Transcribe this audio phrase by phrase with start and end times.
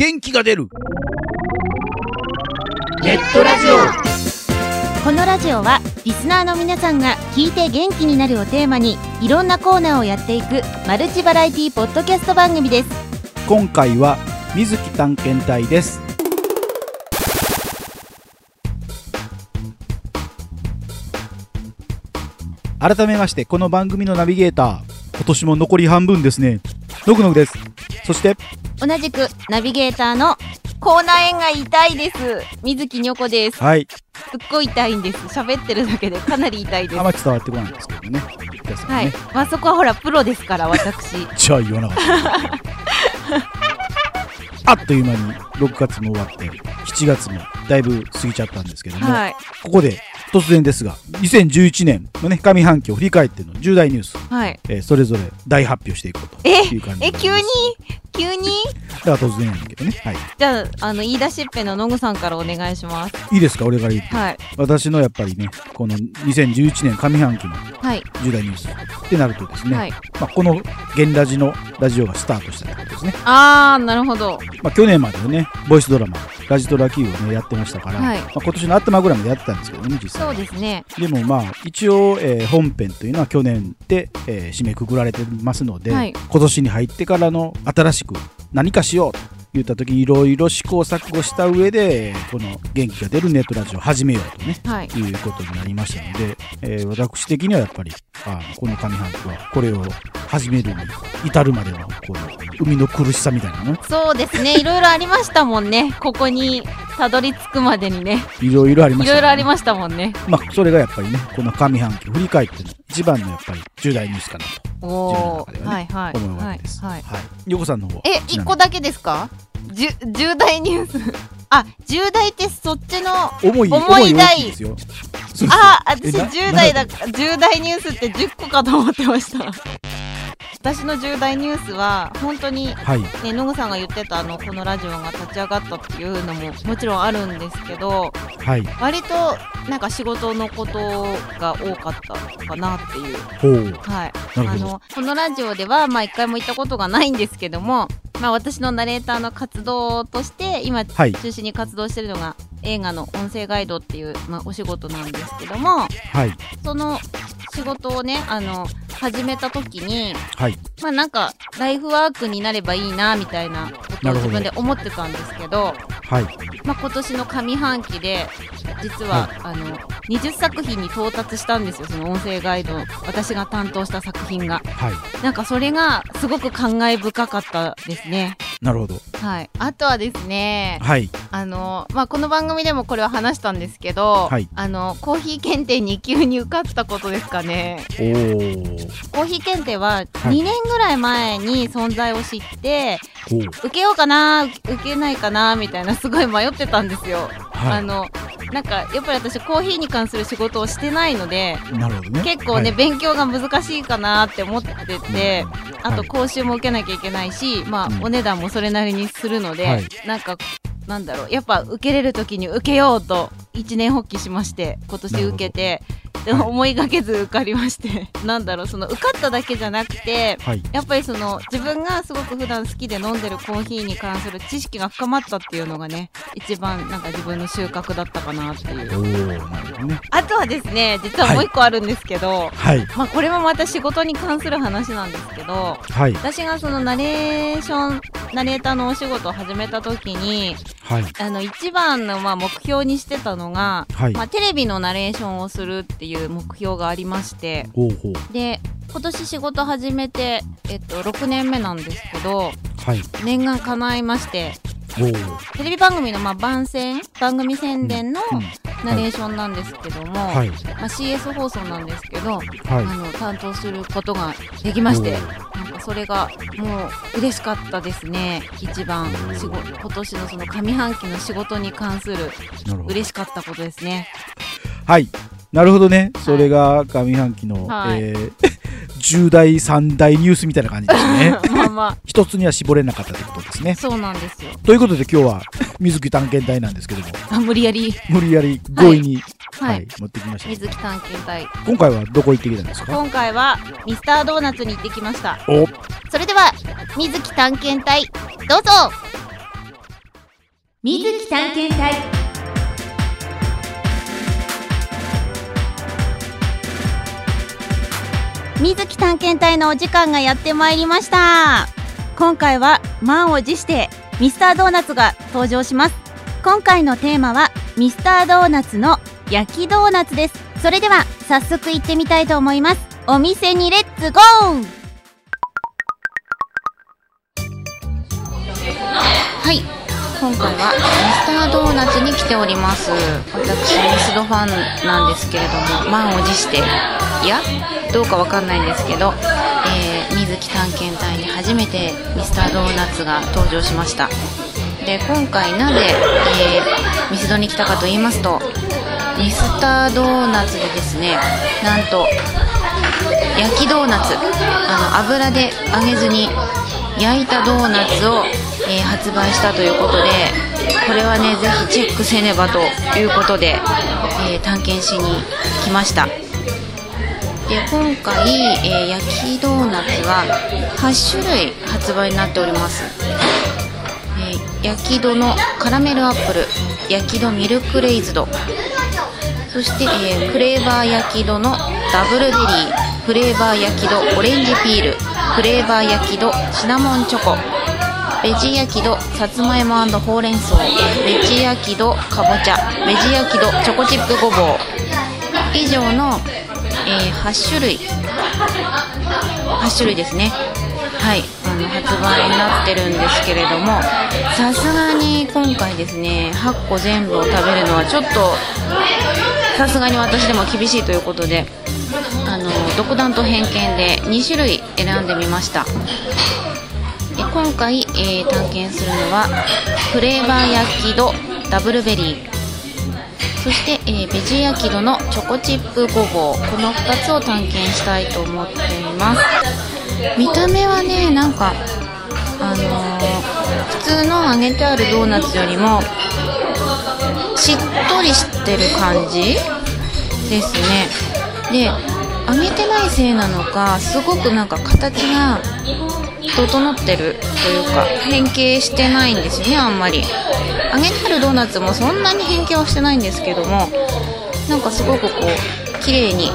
[0.00, 0.68] 元気が出る。
[3.02, 5.04] ネットラジオ。
[5.04, 12.88] このラジオはリスナーの皆さんが聞いて元気になるをテーマにいろんなコーナーをやっていくマルチバラエティポッドキャスト番組です。
[13.46, 14.16] 今回は
[14.56, 16.00] 水木探検隊です。
[22.78, 26.60] 改めましてこの番組のナビゲーター今年も残り半分ですね
[27.06, 27.54] のぐのぐです。
[28.04, 28.36] そして
[28.78, 30.36] 同じくナビゲーターの
[30.80, 32.16] コーナー縁が痛いです。
[32.62, 33.62] 水木にょこです。
[33.62, 33.86] はい。
[33.90, 35.18] すっごい痛いんです。
[35.26, 37.00] 喋ってるだけでかなり痛いです。
[37.00, 38.10] あまり伝わってこないんですけどね。
[38.10, 38.20] ね
[38.86, 41.26] はい、まあそこはほらプロですから私。
[41.36, 41.98] じゃあ言わなかっ
[44.64, 44.70] た。
[44.72, 49.36] あっという間に6月も終わって7月もだいぶ過ぎちゃったんですけども、はい。
[49.62, 50.00] ここで
[50.32, 54.60] 突然ですが2011年のね上半期を振り返っての重大ニュース、はい。
[54.68, 56.62] えーそれぞれ大発表していこうとえ？
[56.64, 57.42] いう感じでえ急に？
[58.12, 58.48] 急に？
[59.04, 59.92] だから突然やねんけどね。
[60.04, 60.16] はい。
[60.38, 63.14] じゃああの言い出しっぺの野ぐさんからお願いします。
[63.32, 63.64] いいですか？
[63.64, 64.36] 俺から言って、はい。
[64.56, 68.02] 私のやっぱりねこの2011年上半期のはい。
[68.22, 69.90] 重大ニュースってなるとですね、はい。
[69.90, 70.52] まあ、この
[70.96, 73.14] 現ラジのラジオがスタートしたってことですね。
[73.24, 74.38] あーなるほど。
[74.62, 76.16] まあ、去年まではね、ボイスドラマ、
[76.50, 78.18] ラジトラ Q をね、やってましたから、はい。
[78.18, 80.84] まあ、今年の頭ぐらいまでやってたんですけどね、実際そうですね。
[80.98, 86.12] でもまあ、一応、えー本編というのは去年で、えー締めくくられてますので、はい。
[86.12, 88.14] 今年に入ってからの新しく
[88.52, 89.18] 何かしようと
[89.54, 94.86] 言った時にいろいろ試行錯誤した上で、えーこの元気が出るネットラジオを始めようとね、はい。
[94.88, 97.92] いうことになりましたので、えー私的にはやっぱり、
[98.26, 99.84] あこの上半期はこれを
[100.30, 100.76] 始めるに
[101.24, 102.20] 至るまでの、この
[102.60, 104.60] 海の苦しさみたいなのそうですね。
[104.60, 105.92] いろいろありましたもんね。
[105.98, 106.62] ここに
[106.96, 108.24] たどり着くまでにね。
[108.40, 110.12] いろいろありました、いろいろありましたもんね。
[110.28, 114.44] まあ、それがやっぱりね、この上半期を振り返っての一番のやっぱり重大ニュースかな
[114.82, 116.12] おお自分の中ではねはいはい。
[116.12, 116.80] と思うわはいけです。
[116.84, 117.02] はい
[117.48, 118.02] 横さんの方は。
[118.06, 119.28] え一個だけですか？
[119.72, 121.14] じゅ重大ニュース。
[121.52, 123.10] あ重大ってそっちの
[123.42, 124.54] 重い、重い大い
[125.50, 129.50] あ私えな10代だ重大ニュースって10個かと思ってました
[130.62, 133.00] 私の重大ニュースは本当にはい。
[133.24, 138.12] ね野ぐさんが言ってたあのこのラジオが立ち上がったっていうのももちろんあるんですけど
[138.44, 138.62] はい。
[138.78, 139.08] 割と
[139.70, 140.72] なんか仕事のこと
[141.38, 141.94] が多かっ
[142.38, 143.74] たかなっていう。
[143.78, 144.12] はい。
[144.36, 147.88] あのこのラジオではまあ一回も行ったことがないんですけども
[148.20, 151.14] まあ私のナレーターの活動として今はい。
[151.14, 155.86] 中心に活動してるのが映画の音声ガイドっていう、まあ、お仕事なんですけどもは
[156.26, 156.36] い。
[156.62, 156.98] その
[157.54, 160.58] 仕事をねあの始めた時にはい。
[160.82, 166.24] まあなんかライフワークになればいいなみたいなことを自分で思ってたんですけどはい。
[166.64, 168.26] まあ、今年の上半期で
[168.82, 169.76] 実は、あの
[170.08, 172.74] 20作品に到達したんですよその音声ガイド
[173.06, 175.22] 私が担当した作品がはい。
[175.22, 179.00] なんかそれがすごく感慨深かったですねなるほど。
[179.14, 181.08] はいあとはですねはい。
[181.30, 189.10] あのまあこの番組でもこれは話したんですけど、はいあのコーヒー検定2級に受かったことですかねおー。
[189.12, 192.98] コーヒー検定ははい2年ぐらい前に存在を知って、
[193.30, 193.40] ほう。
[193.44, 197.78] 受けようかな受けないかなみたいなすごい迷ってたんですよはい。
[197.78, 198.06] あの
[198.52, 201.56] なんかやっぱり私コーヒーに関する仕事をしてないので
[202.10, 202.22] ね。
[202.24, 202.78] 結構ね、はい。
[202.78, 205.46] 勉強が難しいかなって思ってて、
[205.82, 206.08] あとはい。
[206.08, 208.04] 講習も受けなきゃいけないし、まあ、うん。
[208.04, 209.88] お値段もそれなりにするので、はい。
[210.06, 210.36] なんか
[210.86, 215.82] なんだろうやっぱ受けれる時に受けようと一年発起しまして今年受けて
[216.24, 220.62] ではい思いがけず受かりまして なんだろうその受かっただけじゃなくてはい。
[220.72, 229.40] やっぱりその自分がすごく普段好きで飲んでるコーヒーに関する知識が深まったっていうのがね一番なんか自分の収穫だったかなっていうね。
[230.10, 232.86] あとはですね実はもう一個あるんですけど、はい。
[232.96, 236.12] まあこれもまた仕事に関する話なんですけどはい。
[236.14, 238.00] 私がそのナレーション
[238.32, 241.04] ナレーターのお仕事を始めた時にはい。
[241.20, 244.22] あの一番のまあ目標にしてたのが、はいま。
[244.22, 247.68] あ、テレビのナレーションをするっていう目標がありまして。
[248.32, 252.50] で今年仕事始めて、えっと、6年目なんですけど
[252.84, 253.00] はい。
[253.24, 254.54] 念願叶いまして。
[254.94, 258.40] テレビ番組のまあ番宣番組宣伝のうん。
[258.84, 260.48] ナレーションなんですけども、はい。
[260.48, 262.48] まあ、CS 放送なんですけど、はい。
[262.64, 265.16] あの担当することができまして
[265.54, 272.16] おなんかそれがもう嬉しかったですね一番仕事今年のその上半期の仕事に関する。
[272.86, 274.08] 嬉しかったことですね
[274.86, 275.08] はい。
[275.52, 276.12] なるほどね。
[276.24, 278.49] それが上半期の、はいえー
[279.10, 281.36] 重大三大ニュースみたいな感じですね。
[281.50, 283.72] まあま一つには絞れなかったということですね。
[283.72, 283.74] あ。
[283.74, 284.50] そうなんですよ。
[284.64, 285.42] ということで今日は
[285.80, 287.92] 水木探検隊なんですけども、あ無理やり。
[288.08, 289.16] 無理やり強引に、
[289.58, 289.82] は、はい。
[289.82, 290.48] い持ってきました。
[290.48, 291.48] 水木探検隊。
[291.66, 292.92] 今回はどこ行ってきたんですか？
[292.92, 295.38] 今回はミスタードーナツに行ってきました。
[295.48, 295.66] お。
[296.10, 296.52] それでは
[296.96, 298.04] 水木探検隊
[298.48, 298.70] どうぞ。
[300.82, 302.19] 水木探検隊
[308.60, 311.66] 水木探検隊のお時間がやってまいりました。
[312.16, 313.88] 今回は満を持して
[314.20, 315.94] ミスタードーナツが登場します。
[316.44, 318.98] 今回のテーマはミスタードーナツの
[319.30, 320.34] 焼きドーナツです。
[320.60, 322.80] それでは早速行ってみたいと思います。
[323.06, 324.66] お店にレッツゴー！
[329.42, 329.62] はい。
[330.20, 330.80] 今回はミ
[331.14, 332.90] スタードーナツに来ております。
[333.32, 334.48] 私ミスドファン
[334.86, 335.54] なんですけれど
[335.86, 336.62] も満を持して
[337.22, 337.40] いや
[337.92, 339.12] どうかわかんないんですけど、
[339.66, 344.08] えー、水木探検隊に初めてミスタードーナツが登場しました。
[344.86, 345.88] で今回なぜ、
[346.40, 348.40] えー、ミスドに来たかと言いますと
[349.18, 351.18] ミスタードーナツでですね
[351.62, 352.06] なんと
[353.38, 356.28] 焼きドーナツあの油で揚げずに
[356.98, 358.24] 焼いたドーナツを、
[358.68, 360.10] えー、発売したということで
[360.86, 362.58] これはねぜひチェックせねばと
[362.98, 363.58] いうことで、
[364.30, 365.22] えー、探検しに
[365.62, 366.29] 来ました。
[367.50, 368.30] で今回、
[368.64, 370.22] えー、焼きドーナツは
[370.76, 372.84] 8種類発売になっております、
[374.20, 376.46] えー、焼きドのカラメルアップル
[376.88, 378.28] 焼きドミルクレイズド。
[379.52, 381.50] そして、えー、フレーバー焼きドの
[381.92, 384.92] ダブルベリーフレーバー焼きドオレンジピール
[385.34, 387.36] フレーバー焼きドシナモンチョコ
[388.22, 392.56] ベジ焼きドさつまいもほうれん草ベジ焼きドかぼちゃ
[392.86, 394.58] ベジ焼きドチョコチップごぼう。
[395.52, 396.12] 以上の
[396.86, 397.78] えー、8種類。
[397.78, 400.30] 8種類ですね。
[400.98, 401.22] はい。
[401.46, 403.80] あの発売になってるんですけれども。
[404.36, 408.34] さすがに今回ですね8個全部を食べるのはちょっと
[409.56, 411.44] さすがに私でも厳しいということで
[412.26, 415.66] あの独断と偏見で2種類選んでみました。
[417.32, 419.26] 今回、えー、探検するのは
[419.92, 421.12] フレーバー焼きド
[421.50, 422.39] ダブルベリー。
[423.42, 426.34] そして、えー、ベジ焼きドのチョコチップごぼう。
[426.34, 428.58] この2つを探検したいと思ってい
[428.98, 429.20] ます。
[430.18, 431.52] 見た目はねなんか
[432.40, 435.80] あのー、普通の揚げてあるドーナツよりも
[437.36, 437.56] しっ
[437.88, 439.34] とりしてる感じ
[440.28, 440.88] ですね。
[441.50, 445.40] で揚げてないせいなのかすごくなんか形が
[446.22, 450.02] 整ってるというか変形してないんですよねあんまり。
[450.72, 453.68] 揚げてあるドーナツもそんなに変形はしてないんですけども
[454.48, 456.30] なんかすごくこう綺麗に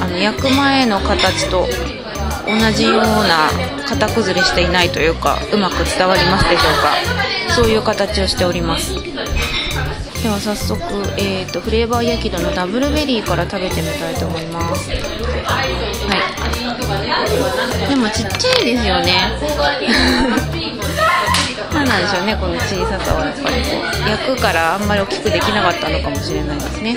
[0.00, 1.66] あの焼く前の形と
[2.46, 3.50] 同じような
[3.88, 7.19] 型崩れしていないというかうまく伝わりますでしょうか。
[7.54, 8.94] そういう形をしております。
[10.22, 10.82] では早速、
[11.16, 14.90] えーと、フレーバー焼きドのダブルベリーから食べてみたいと思います。
[14.90, 15.00] はい。
[17.88, 19.32] でもちっちゃいですよね。
[21.72, 23.70] 何なんでしょうねこの小ささはやっぱりこ
[24.06, 24.08] う。
[24.08, 26.96] 焼くからあんまり大きくできなかったのかもしれないですね。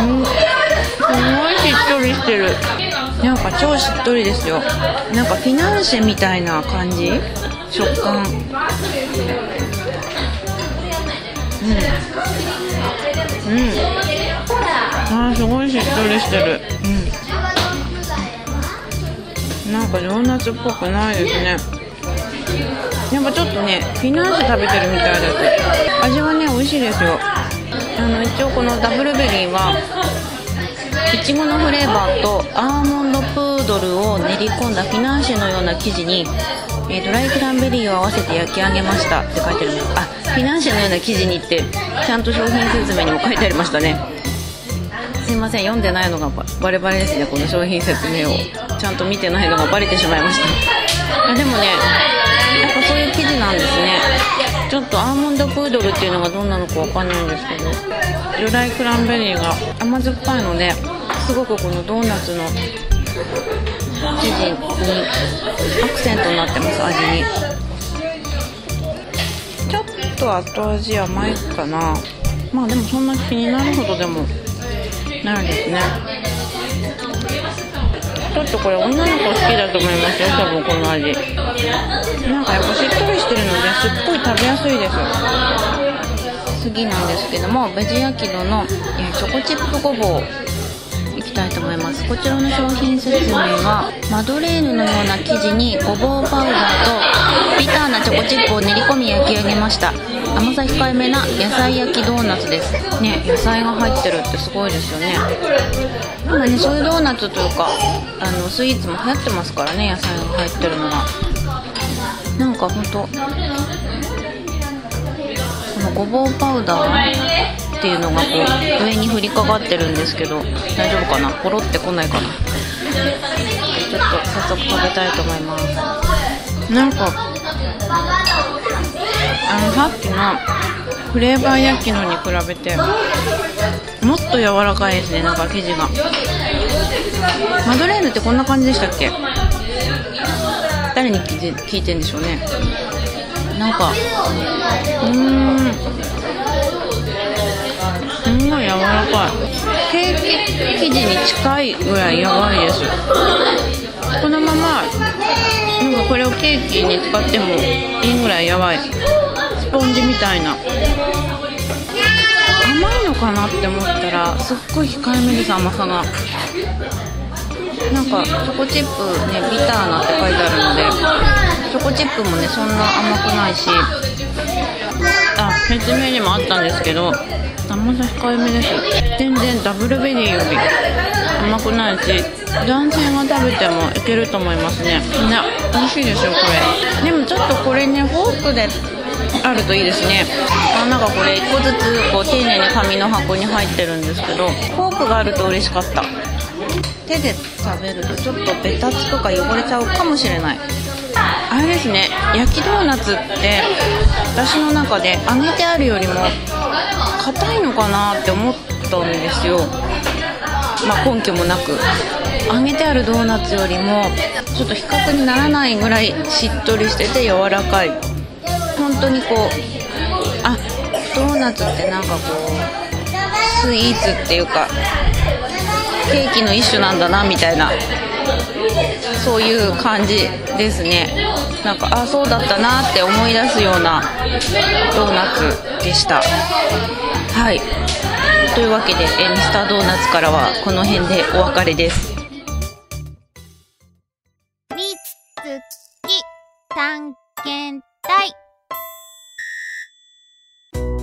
[0.00, 2.56] うん、うん、すごいしっとりしてる。
[3.24, 4.60] なんか超しっとりですよ。
[5.14, 7.10] なんかフィナンシェみたいな感じ？
[7.70, 8.18] 食感。
[8.18, 8.24] うん。
[13.50, 13.70] うん。
[15.10, 16.60] あーすごいしっとりしてる。
[19.66, 19.72] うん。
[19.72, 21.56] なんかドーナツっぽくないですね。
[23.10, 25.24] やっぱちょっとねフィナンシェ食べてるみたいです
[26.04, 27.18] 味はね美味しいですよ。
[27.18, 27.48] あ
[28.06, 29.74] の一応このダブルベリーは
[31.14, 36.26] いちごのフレーバーとアーモンドプードルを練り込んだフィナンシェのような生地に、
[36.90, 40.00] えー、ドライクランベリーを合わせて焼き上げましたって書いてあるんですあ
[40.34, 41.62] フィナンシェのような生地にって
[42.04, 43.96] ちゃんと商品説明にも書いてありましたね。
[45.24, 46.28] すいません読んでないのが
[46.60, 47.26] バレバレですね。
[47.26, 48.34] この商品説明を。
[48.78, 51.30] ちゃんと見てないのがバレてしまいました。
[51.30, 51.66] あでもね
[52.60, 54.34] やっぱそういう生地なんですね。
[54.68, 57.70] ちょっとアーモンドプードルっていうのがどんなのかわかんないんですけど
[58.48, 60.72] ドライクランベリーが甘酸っぱいので
[61.26, 67.24] すごくこのドーナツの生地にアクセントになってます味に。
[69.70, 69.84] ちょっ
[70.18, 71.94] と後味甘いかな。
[72.52, 74.20] まあでもそんな気になるほどでも
[75.24, 75.80] ないですね。
[78.34, 81.12] ちょっとこれ女の子好きだと思いますよ多分この味。
[82.28, 84.92] なんかやっぱしっとりしてるのですっごい食べやすいです。
[86.62, 90.22] 次なんですけどもベジ焼きドの、チョコチップごぼう。
[91.32, 92.06] たいと思います。
[92.08, 99.92] こちらの商品説明はマドレーヌのような生地にごぼうパウダーとビターなチョコチップを練り込み焼き上げました。
[100.36, 102.72] 甘さ控えめな野菜焼きドーナツです。
[103.00, 105.16] ね野菜が入ってるってすごいですよね。
[106.24, 107.68] 今ねそういうドーナツというか
[108.20, 111.06] あのスイーツも流行ってますからね野菜が入ってるのが。
[112.38, 113.08] なんかほんとこ
[115.80, 118.28] のごぼうパウダーっていうのがこ
[118.80, 120.38] う上に降りかかってるんですけど
[120.74, 121.30] 大丈夫かな？
[121.42, 122.28] ポロってこないかな？
[122.30, 122.32] ちょ
[123.98, 126.72] っと早速食べたいと思います。
[126.72, 127.12] なんか
[129.50, 130.16] あのさっきの
[131.12, 132.74] フレーバー焼きのに比べて
[134.02, 135.22] もっと柔らかいですね。
[135.22, 135.90] なんか生地が。
[137.66, 139.10] マドレーヌってこんな感じでしたっけ？
[140.94, 142.38] 誰に聞いて聞いてんでしょうね。
[143.58, 146.23] なんかうーん。
[148.44, 149.30] んごい柔らかい。
[149.90, 150.22] ケーキ
[150.80, 152.82] 生地に近いぐらいやばいです。
[154.20, 154.82] このまま
[155.82, 158.78] なんかこれをケーキに使ってもいいぐらいやばい。
[158.78, 160.52] スポンジみたいな。
[160.52, 160.62] 甘
[163.02, 166.04] いのかなって思ったらすっごい控えめです甘さが。
[167.92, 170.90] なんかチョコチップねビターなって書いてあるので
[171.70, 173.68] チョコチップもねそんな甘くないし。
[175.84, 177.12] 説明にもあったんですけど
[177.68, 178.68] 甘さ控えめです。
[179.18, 180.56] 全然ダブルベリーより
[181.44, 182.24] 甘くないし
[182.66, 185.00] 男性が食べてもいけると思いますね。
[185.00, 185.04] ね
[185.72, 186.38] 美味しいですよこ
[187.04, 187.10] れ。
[187.10, 188.66] でもちょっとこれねフォークで
[189.44, 190.24] あるといいですね。
[190.82, 196.02] あなんかこれ1個ずつこう丁寧に紙の箱に入ってるんですけどフォークがあると嬉しかった。
[197.06, 200.58] 手で食べるとちょっとベタつくか汚れちゃうかもしれない。
[201.54, 203.62] あれですね焼きドーナツって
[204.34, 206.14] 私の中で揚げてあるよりも
[207.22, 208.54] 硬いのかなって思っ
[208.90, 209.58] たんですよ。
[210.88, 211.78] まあ根拠もなく。
[212.52, 214.02] 揚げてあるドーナツよりも
[214.56, 217.90] ちょっと比較にならないぐらいしっとりしてて柔らかい。
[218.76, 219.38] 本当にこう
[220.42, 220.56] あ
[221.14, 224.66] ドーナツってなんかこうスイーツっていうか
[226.10, 227.70] ケーキの一種なんだなみたいな
[229.14, 230.28] そういう感じ
[230.58, 231.34] ですね。
[231.64, 234.02] なんかあそうだったなって思い出すような
[234.94, 236.20] ドーナツでした。
[236.20, 237.60] はい。
[238.54, 242.14] というわけでえミスタードーナツからはこの辺でお別れです。
[244.76, 245.60] みつ
[246.06, 246.22] き
[246.74, 248.32] 探検隊。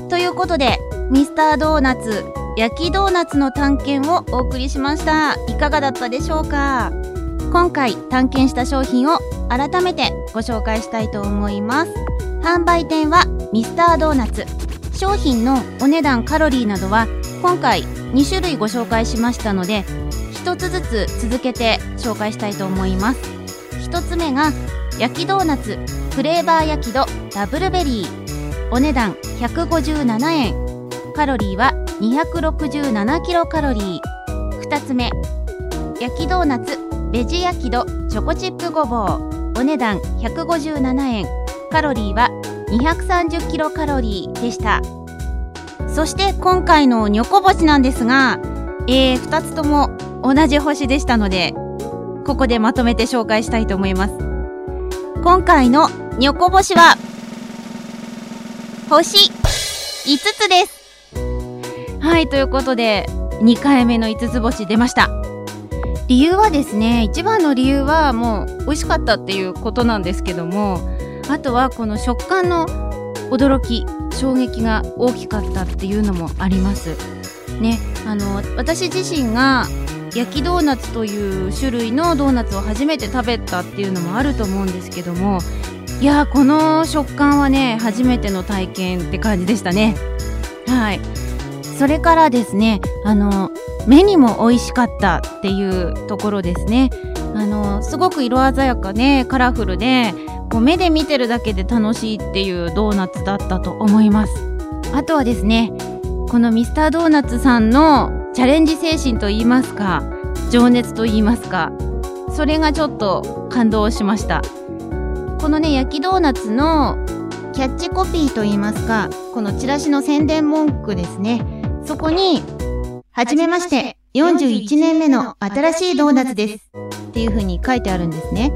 [0.09, 0.77] ということで
[1.09, 2.25] ミスタードーナツ
[2.57, 5.35] 焼きドーナツの探検をお送りしました。
[5.47, 6.91] いかがだったでしょうか？
[7.51, 9.17] 今回探検した商品を
[9.49, 11.91] 改めてご紹介したいと思います。
[12.41, 14.45] 販売店はミスタードーナツ。
[14.97, 17.07] 商品のお値段カロリーなどは
[17.41, 19.83] 今回2種類ご紹介しましたので
[20.45, 23.19] 1つずつ続けて紹介したいと思います。
[23.89, 24.53] 1つ目が
[24.97, 25.77] 焼きドーナツ。
[26.15, 28.71] フレーバー焼きドダブルベリー。
[28.71, 30.55] お値段157円。
[31.13, 34.61] カロリーは267キロカロリー。
[34.61, 35.09] 2つ目
[35.99, 36.80] 焼きドーナツ。
[37.11, 39.59] ベジ焼きドチョコチップごぼう。
[39.59, 41.25] お値段157円。
[41.69, 42.29] カロリーは
[42.69, 44.81] 230キロカロリーでした。
[45.93, 48.39] そして今回のニョコ星なんですが、
[48.87, 49.89] えー、2つとも
[50.23, 51.53] 同じ星でしたので
[52.25, 54.13] ここでまとめて紹介したいと思います。
[55.21, 56.95] 今回のニョコ星は
[58.89, 60.81] 星5つです。
[61.99, 63.05] はいということで
[63.41, 65.09] 2回目の5つ星出ました。
[66.07, 70.79] 理由はですね一番の理由はもう美味しかったっていうことなんですけども
[71.29, 72.65] あとはこの食感の
[73.29, 73.85] 驚き
[74.17, 76.95] 衝撃が大きかったっていうのもあります。
[77.61, 79.67] ねあの私自身が
[80.13, 85.39] 焼きドーナツという種類のドーナツを初めて食べたっていうのもあると思うんですけども
[86.01, 89.95] いやーこの食感はね初めての体験って感じでしたね。
[90.67, 90.99] はい。
[91.77, 93.51] それからですねあの
[93.87, 96.89] 目にも美味しかったっていうところですね。
[97.33, 100.13] あのすごく色鮮やかでカラフルで
[100.51, 104.33] こう目で見てるだけで楽しいっていうドーナツだったと思います。
[104.93, 105.71] あとはですね
[106.29, 110.03] このミスタードーナツさんのチャレンジ精神と言いますか
[110.49, 111.71] 情熱と言いますか
[112.35, 114.41] それがちょっと感動しました。
[115.39, 116.97] このね焼きドーナツの
[117.53, 121.45] キャッチコピーと言いますかこのチラシの宣伝文句ですね。
[121.85, 122.43] そこに
[123.13, 123.97] はじめまして。
[124.13, 126.71] 41年目の新しいドーナツです。
[127.09, 128.53] っていう風に書いてあるんですね。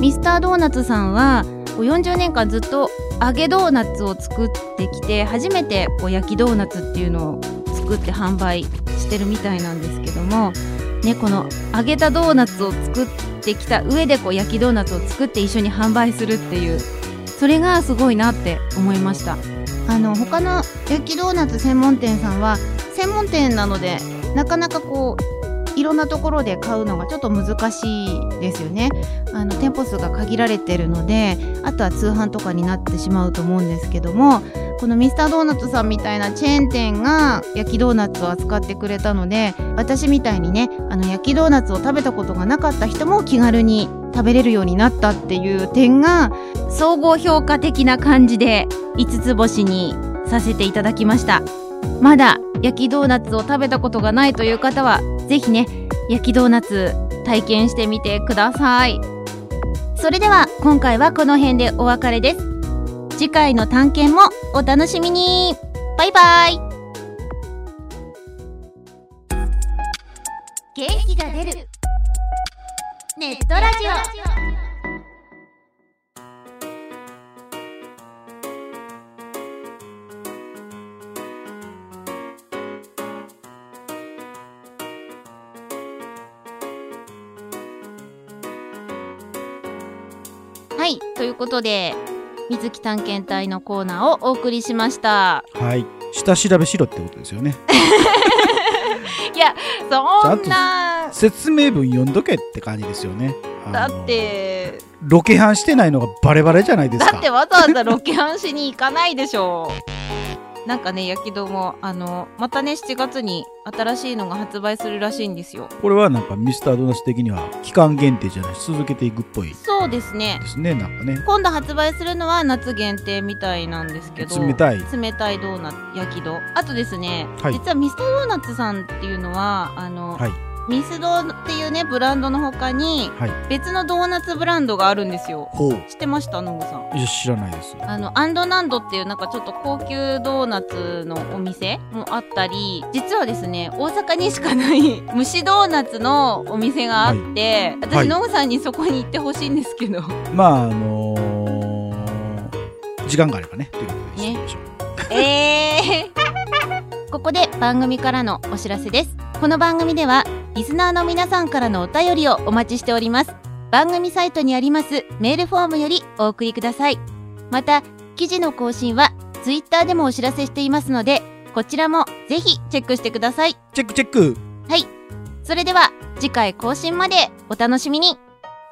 [0.00, 1.44] ミスタードーナツさんは
[1.78, 2.90] 40年間ずっと
[3.20, 7.40] 揚げドーナツを作ってきて初めてこう焼きドーナツっていうのを
[7.74, 10.52] 作って販売してるみたいなんですけども
[11.04, 13.06] ねこの揚げたドーナツを作っ
[13.42, 19.36] てきた上でこう焼きドーナツを作って一緒に販売するっていうそれがすごいなって思いました。
[19.88, 22.56] あの他の焼きドーナツ専門店さんは
[22.94, 23.98] 専門店なので
[24.34, 28.90] なかなかこういろんなところで買うのがちょっと難しいですよね。
[29.32, 34.42] あの店舗数が限られてるのであとは通販とかになってしまうと思うんですけども
[34.78, 46.30] このミスタードーナツさんみたいなチェーン店が焼きドーナツを扱ってくれたので私みたいにねあの焼きドーナツを食べたことがなかった人も気軽に食べれるようになったっていう点が
[46.68, 49.94] 総合評価的な感じで5つ星に
[50.26, 51.61] させていただきました。
[52.00, 55.66] まだ焼きドーナツを食べたことがないという方はぜひね
[56.08, 59.00] 焼きドーナツ体験してみてください。
[59.96, 62.38] それでは今回はこの辺でお別れです。
[63.10, 64.22] 次回の探検も
[64.54, 65.54] お楽しみに。
[65.96, 66.58] バイバイ。
[70.74, 71.68] 元気が出る。
[73.16, 73.86] ネットラジ
[74.58, 74.61] オ。
[91.32, 91.94] いということで
[92.50, 95.44] 水木探検隊のコーナーをお送りしました。
[95.54, 95.86] はい。
[96.12, 97.54] 下調べしろってことですよね。
[99.34, 99.54] いや
[99.90, 101.08] そんな。
[101.10, 103.34] 説明文読んどけって感じですよね。
[103.72, 107.12] だってロケハンしてないのがバレバレじゃないですか。
[107.12, 109.72] だってわざわざロケハンしに行かないでしょ
[110.66, 115.68] なんかね焼きどもあのまたね7月に新しいのが発売するらしいんですよ。
[115.80, 119.54] これはなんかミスタードーナツ的には期間限定じゃないし続けていくっぽい。
[119.54, 120.38] そうですね。
[120.40, 121.22] ですねなんかね。
[121.26, 124.82] 今度発売するのは夏限定みたいなんですけど冷たい。
[124.92, 127.52] 冷たいドーナツ焼きドあとですね、はい。
[127.54, 133.30] 実はミスタードーナツさんっていうのはあの、はいミスドっていうねブランドの他にはい。
[133.48, 135.48] 別のドーナツブランドがあるんですよ。
[135.88, 136.40] 知ってました？
[136.40, 136.96] ノブさん。
[136.96, 148.08] いや知らないですあのアンドナンドっていうなんかちょっと高級ドーナツのお店もあったり実はですね大阪にしかない 蒸しドーナツのお店があって、私、はい。
[148.08, 150.00] ノブさんにそこに行ってほしいんですけど。
[150.34, 151.22] まああのー
[153.08, 159.14] 時間があればねということでしてみましょう、えー、 ここで番組からのお知らせです。
[159.38, 163.34] この番組ではリスナーの皆さんからのお便りをお待ちしております。
[163.70, 166.98] 番組サイトにありますメールフォームよりお送りください。
[167.50, 167.82] また
[168.16, 169.12] 記事の更新は
[169.42, 171.22] ツイッターでもお知らせしていますので
[171.54, 173.56] こちらもぜひチェックしてください。
[173.72, 174.36] チェックチェック。
[174.68, 174.86] はい。
[175.42, 178.18] それでは次回更新までお楽しみに。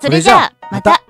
[0.03, 1.03] それじゃあまた